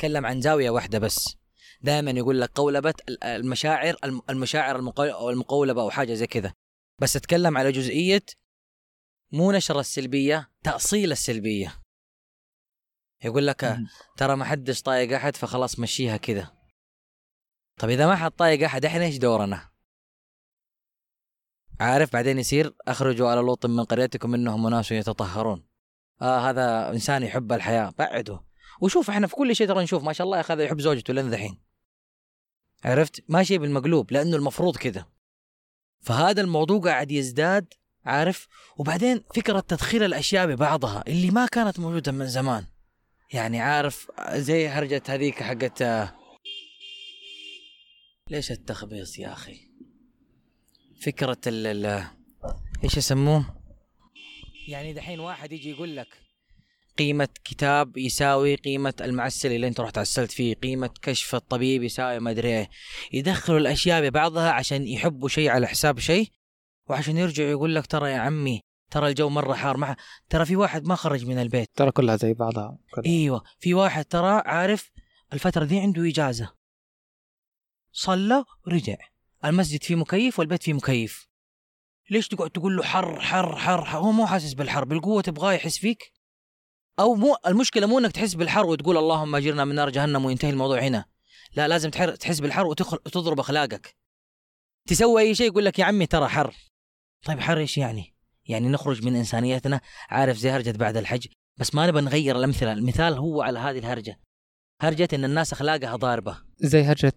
[0.00, 1.36] يتكلم عن زاوية واحدة بس.
[1.80, 4.76] دائما يقول لك قولبه ال- المشاعر الم- المشاعر
[5.30, 6.54] المقولبة أو حاجة زي كذا.
[6.98, 8.22] بس أتكلم على جزئية
[9.32, 11.82] مو نشر السلبية تأصيل السلبية.
[13.24, 13.76] يقول لك.
[14.16, 16.52] ترى ما حدش طايق أحد فخلاص مشيها كذا.
[17.78, 19.70] طب إذا ما حد طايق أحد إحنا إيش دورنا؟
[21.80, 25.66] عارف بعدين يصير أخرجوا على لوط من قريتكم إنهم اناس يتطهرون.
[26.22, 27.92] آه هذا إنسان يحب الحياة.
[27.98, 28.49] بعده.
[28.80, 30.04] وشوف إحنا في كل شيء ترى نشوف.
[30.04, 31.58] ما شاء الله هذا يحب زوجته لين ذحين.
[32.84, 35.06] عرفت؟ ماشي بالمقلوب لأنه المفروض كذا.
[36.00, 42.26] فهذا الموضوع قاعد يزداد عارف؟ وبعدين فكرة تدخيل الأشياء ببعضها اللي ما كانت موجودة من
[42.26, 42.66] زمان.
[43.32, 45.82] يعني عارف زي هرجة هذيك حقت
[48.30, 49.70] ليش التخبيص يا أخي؟
[51.00, 52.04] فكرة ال ال
[52.84, 53.62] إيش يسموه؟
[54.68, 56.08] يعني دحين واحد يجي يقول لك
[57.00, 62.30] قيمة كتاب يساوي قيمة المعسل اللي انت رحت عسلت فيه قيمة كشف الطبيب يساوي ما
[62.30, 62.70] أدري إيه.
[63.12, 66.30] يدخلوا الأشياء ببعضها عشان يحبوا شيء على حساب شيء
[66.88, 69.96] وعشان يرجع يقول لك ترى يا عمي ترى الجو مرة حار مع
[70.28, 71.68] ترى في واحد ما خرج من البيت.
[71.74, 72.78] ترى كلها زي بعضها.
[72.94, 73.06] كلها.
[73.06, 74.90] إيوه في واحد ترى عارف
[75.32, 76.52] الفترة دي عنده إجازة.
[77.92, 78.96] صلى ورجع.
[79.44, 81.28] المسجد فيه مكيف والبيت فيه مكيف.
[82.10, 83.98] ليش تقعد تقول له حر حر حر, حر.
[83.98, 86.19] هو مو حاسس بالحر بالقوة تبغاه يحس فيك؟
[87.00, 90.80] أو مو المشكلة مو إنك تحس بالحر وتقول اللهم أجرنا من نار جهنم وينتهي الموضوع
[90.80, 91.04] هنا.
[91.56, 92.66] لا لازم تحس بالحر.
[92.66, 93.96] وتضرب أخلاقك.
[94.88, 96.54] تسوي أي شيء يقول لك يا عمي ترى حر.
[97.24, 101.26] طيب حر إيش يعني؟ يعني نخرج من إنسانيتنا عارف زي هرجة بعد الحج.
[101.56, 102.72] بس ما نبغى نغير الأمثلة.
[102.72, 104.20] المثال هو على هذه الهرجة.
[104.80, 106.38] هرجة إن الناس أخلاقها ضاربة.
[106.58, 107.12] زي هرجة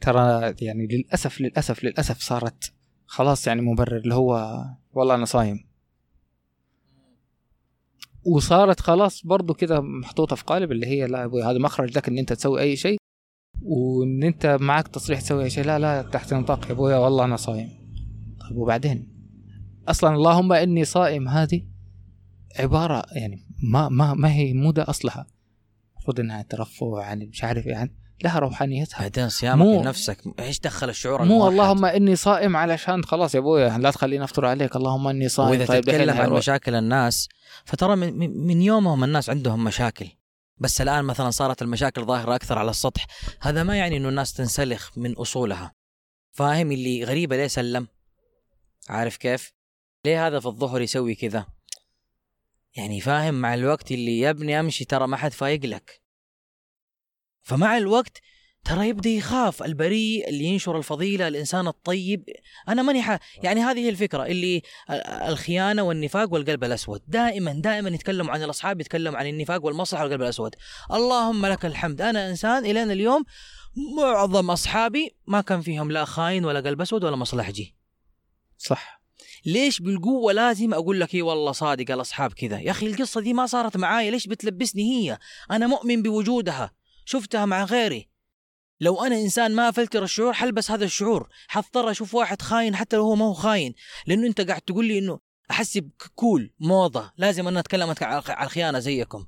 [0.00, 2.72] ترى يعني للأسف للأسف للأسف صارت
[3.06, 5.67] خلاص يعني مبرر اللي هو والله أنا صايم.
[8.34, 12.08] وصارت خلاص برضو كذا محطوطة في قالب اللي هي لا يا أبوي هذا مخرج لك
[12.08, 12.98] إن أنت تسوي أي شيء
[13.62, 17.36] وإن أنت معك تصريح تسوي أي شيء لا لا تحت نطاق يا أبوي والله أنا
[17.36, 17.68] صايم.
[18.40, 19.08] طيب وبعدين؟
[19.88, 21.62] أصلا اللهم إني صائم هذه
[22.58, 25.26] عبارة يعني ما ما ما هي مو ده أصلها.
[25.96, 29.00] المفروض إنها ترفع عن مش عارف يعني لها روحانيتها.
[29.00, 29.92] بعدين صيامك مو-
[30.40, 34.76] إيش دخل الشعور مو؟ اللهم إني صائم علشان خلاص يا ابويا لا تخليني افطر عليك.
[34.76, 35.50] اللهم إني صائم.
[35.50, 36.30] وإذا طيب تتكلم عن.
[36.30, 37.28] مشاكل الناس
[37.64, 40.08] فترى من, من- من يومهم الناس عندهم مشاكل.
[40.58, 43.06] بس الآن مثلا صارت المشاكل ظاهرة أكثر على السطح.
[43.40, 45.72] هذا ما يعني إنه الناس تنسلخ من أصولها.
[46.32, 47.88] فاهم اللي غريبة ليه سلم؟
[48.88, 49.52] عارف كيف؟
[50.04, 51.46] ليه هذا في الظهر يسوي كذا؟
[52.76, 56.00] يعني فاهم مع الوقت اللي يا ابني أمشي ترى ما حد فايق لك.
[57.42, 58.20] فمع الوقت
[58.64, 62.24] ترى يبدأ يخاف البريء اللي ينشر الفضيلة الإنسان الطيب.
[62.68, 63.18] أنا ماني ح...
[63.42, 64.62] يعني هذه هي الفكرة اللي
[65.28, 67.02] الخيانة والنفاق والقلب الأسود.
[67.06, 70.54] دائما دائما يتكلموا عن الأصحاب يتكلموا عن النفاق والمصلحة والقلب الأسود.
[70.92, 72.00] اللهم لك الحمد.
[72.00, 73.24] أنا إنسان إلى اليوم
[73.96, 77.76] معظم أصحابي ما كان فيهم لا خاين ولا قلب أسود ولا مصلحجي.
[78.58, 79.02] صح.
[79.46, 83.46] ليش بالقوة لازم أقول لك إيه والله صادق الأصحاب كذا؟ يا أخي القصة دي ما
[83.46, 85.18] صارت معايا ليش بتلبسني هي؟
[85.50, 86.78] أنا مؤمن بوجودها.
[87.08, 88.08] شفتها مع غيري.
[88.80, 91.28] لو أنا إنسان ما أفلتر الشعور حلبس هذا الشعور.
[91.48, 93.74] حضطر أشوف واحد خاين حتى لو هو ما هو خاين.
[94.06, 95.18] لأنه أنت قاعد تقول لي إنه
[95.50, 97.12] أحسب كول موضة.
[97.16, 99.26] لازم أنا أتكلم على الخيانة زيكم.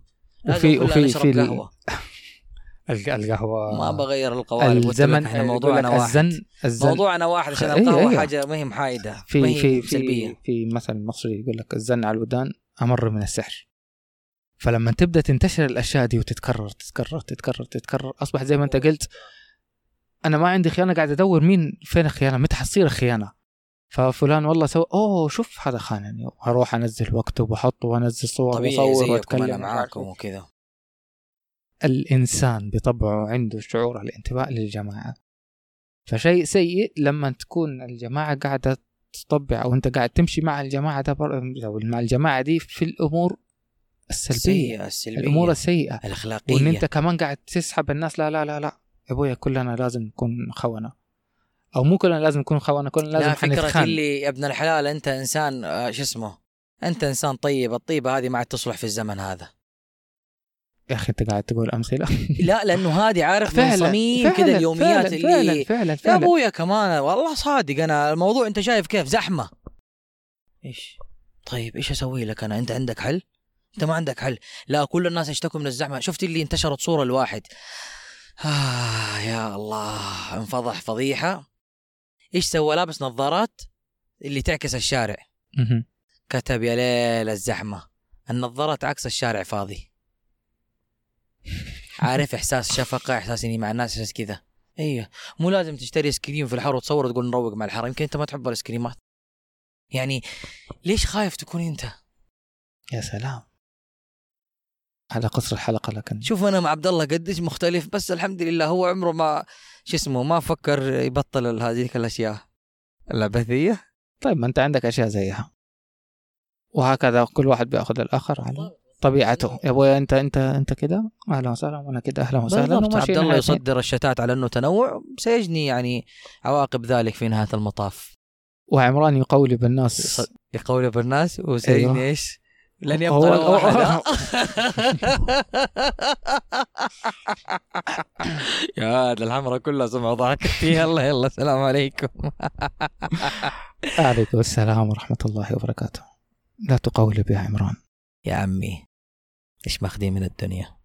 [0.49, 1.71] وفي- وفي- في ال- قهوة.
[2.91, 5.43] الق- القهوة ما بغير القوالب الزمن إحنا.
[5.43, 6.01] موضوعنا واحد.
[6.03, 8.19] الزن الزن موضوعنا واحد عشان القهوة إيه.
[8.19, 12.17] حاجة ما هي محايدة ما في في في في مثل مصري يقول لك الزن على
[12.17, 12.51] الودان
[12.83, 13.69] أمر من السحر.
[14.61, 19.09] فلما تبدأ تنتشر الأشياء دي وتتكرر تتكرر تتكرر تتكرر أصبح زي ما أنت قلت
[20.25, 23.33] أنا ما عندي خيانة قاعد أدور مين فين الخيانة متى حتصير الخيانه
[23.89, 29.11] ففلان والله سوى أوه شوف هذا خانني أروح أنزل وأكتب وأحط وأنزل صور طبيعي وأصور
[29.11, 30.47] وأتكلم أنا معاكم وكذا.
[31.85, 35.15] الإنسان بطبعه عنده شعور الانتماء للجماعة.
[36.05, 38.77] فشيء سيء لما تكون الجماعة قاعدة
[39.13, 41.41] تطبع أو انت قاعد تمشي مع الجماعة ده بر...
[41.85, 43.37] مع الجماعة دي في الأمور
[44.11, 44.87] السلبية.
[44.87, 45.21] السلبية.
[45.21, 46.55] الأمور السيئه الأخلاقية.
[46.55, 48.77] وإن أنت كمان قاعد تسحب الناس لا لا لا لا.
[49.09, 50.93] يا أبويا كلنا لازم نكون خونة.
[51.77, 54.87] أو مو كلنا لازم نكون خونة كلنا لازم لا فكرة حنتخان اللي يا ابن الحلال
[54.87, 56.39] أنت إنسان آه، شو اسمه؟
[56.83, 59.49] أنت إنسان طيب الطيبة هذه ما عاد تصلح في الزمن هذا.
[60.91, 62.07] يا أخي أنت قاعد تقول أمثلة.
[62.49, 66.17] لا لأنه هذه عارف من صميم كذا اليوميات فعلا اللي فعلا فعلا, يا فعلا.
[66.17, 68.13] أبويا كمان والله صادق أنا.
[68.13, 69.51] الموضوع أنت شايف كيف؟ زحمة.
[70.65, 70.99] إيش؟
[71.47, 73.23] طيب إيش أسوي لك أنا؟ أنت عندك حل؟
[73.75, 74.39] انت ما عندك حل.
[74.67, 76.01] لا كل الناس يشتكوا من الزحمة.
[76.01, 77.43] شفت اللي انتشرت صورة الواحد.
[78.45, 81.51] آه يا الله انفضح فضيحة.
[82.35, 83.61] إيش سوى؟ لابس نظارات
[84.25, 85.17] اللي تعكس الشارع.
[86.29, 87.91] كتب يا ليل الزحمة.
[88.31, 89.93] النظارات عكس الشارع فاضي.
[91.99, 94.43] عارف إحساس شفقة إحساس إني مع الناس إحساس كذا.
[94.79, 95.09] أيوه
[95.39, 97.87] مو لازم تشتري ايس كريم في الحر وتصور وتقول نروق مع الحر.
[97.87, 98.97] يمكن أنت ما تحب الايس كريمات
[99.91, 100.23] يعني
[100.85, 101.85] ليش خايف تكون أنت؟
[102.93, 103.50] يا سلام.
[105.11, 108.87] على قصر الحلقة لكن شوف أنا مع عبد الله قديش مختلف بس الحمد لله هو
[108.87, 109.45] عمره ما
[109.85, 112.39] شو اسمه ما فكر يبطل هذيك الأشياء.
[113.15, 113.81] العبثيه
[114.21, 115.51] طيب ما أنت عندك أشياء زيها.
[116.75, 118.71] وهكذا كل واحد بيأخذ الآخر على
[119.01, 119.59] طبيعته.
[119.65, 122.75] يا أبوي أنت أنت أنت كده؟ أهلا وسهلا وأنا كده أهلا وسهلا.
[122.75, 123.37] عبد الله.
[123.37, 126.07] يصدر الشتات على أنه تنوع سيجني يعني
[126.45, 128.17] عواقب ذلك في نهاية المطاف.
[128.73, 130.01] وعمران يقولب الناس.
[130.21, 132.03] يص- يقول بالناس وسيجني أيوه.
[132.03, 132.40] إيش؟
[132.83, 134.01] لن هو- يبقى هو- أحد.
[138.79, 142.09] يا هذا الحمرة كلها سمعوا ضحكت يلا يلا السلام عليكم.
[143.99, 146.03] عليكم السلام ورحمة الله وبركاته.
[146.69, 147.75] لا تقولب يا عمران.
[148.25, 148.87] يا عمي
[149.67, 150.77] إيش ماخذين من الدنيا؟